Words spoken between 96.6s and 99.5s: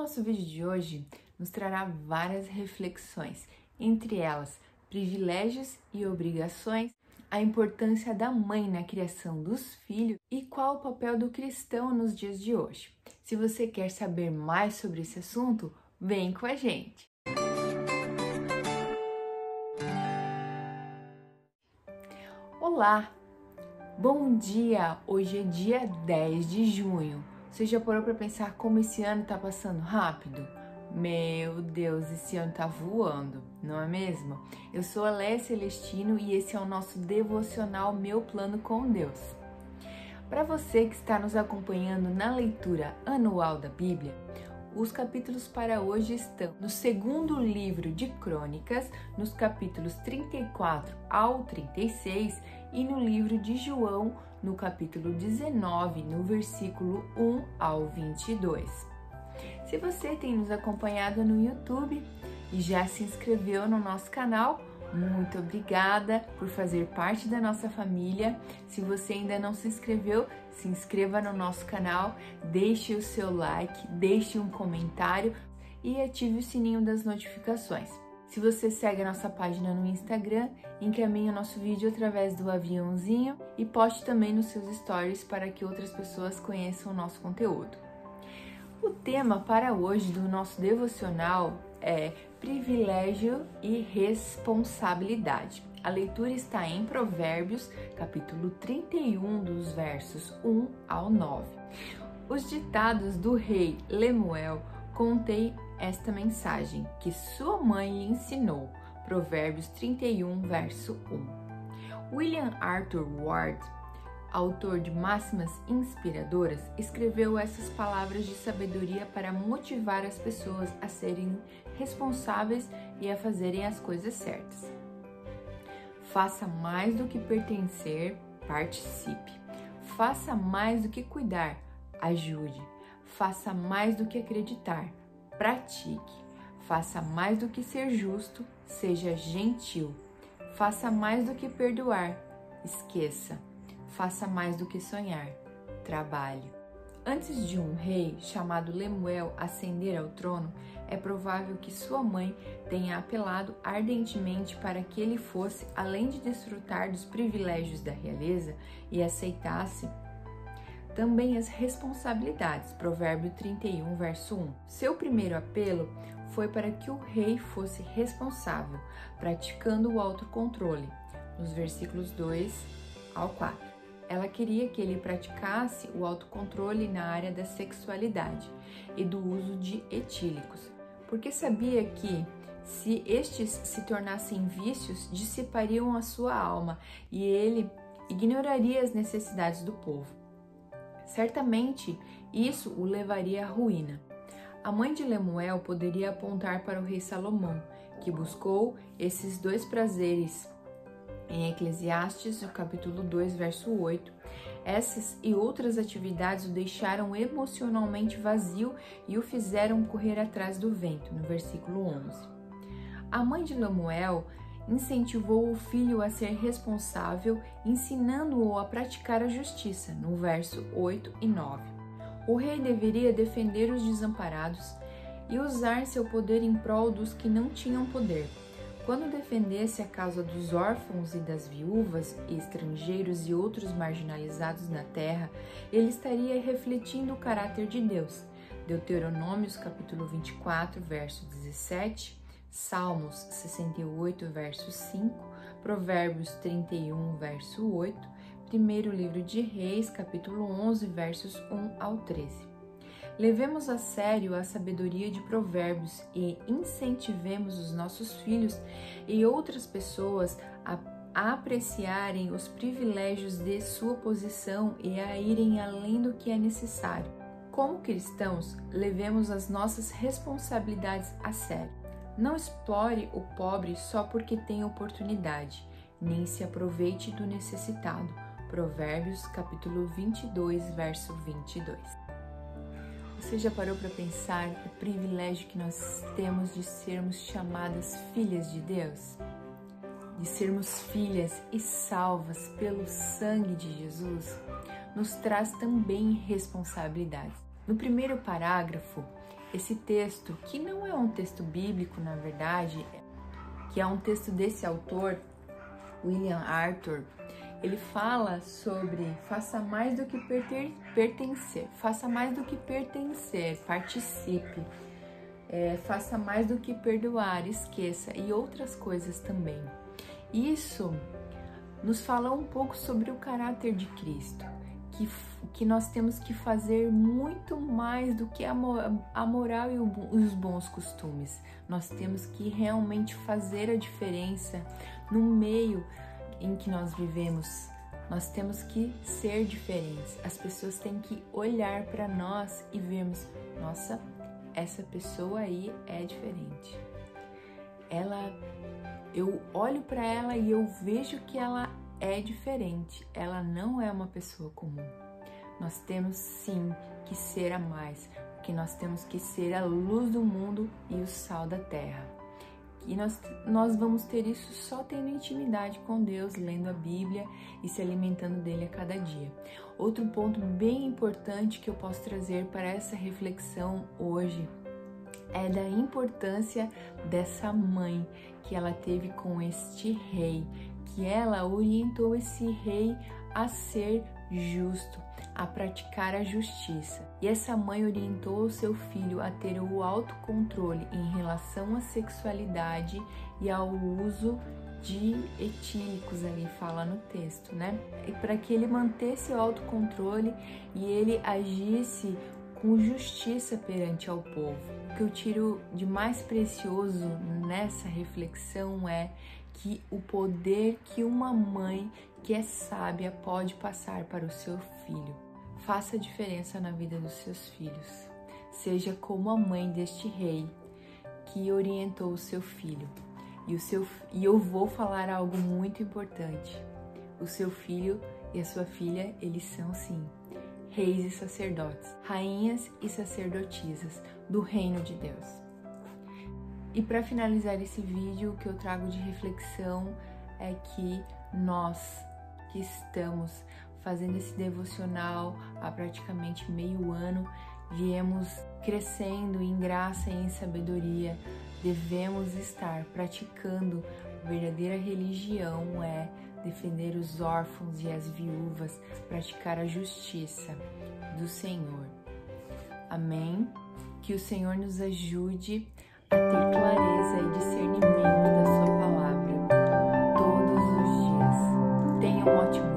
em Provérbios, capítulo 31,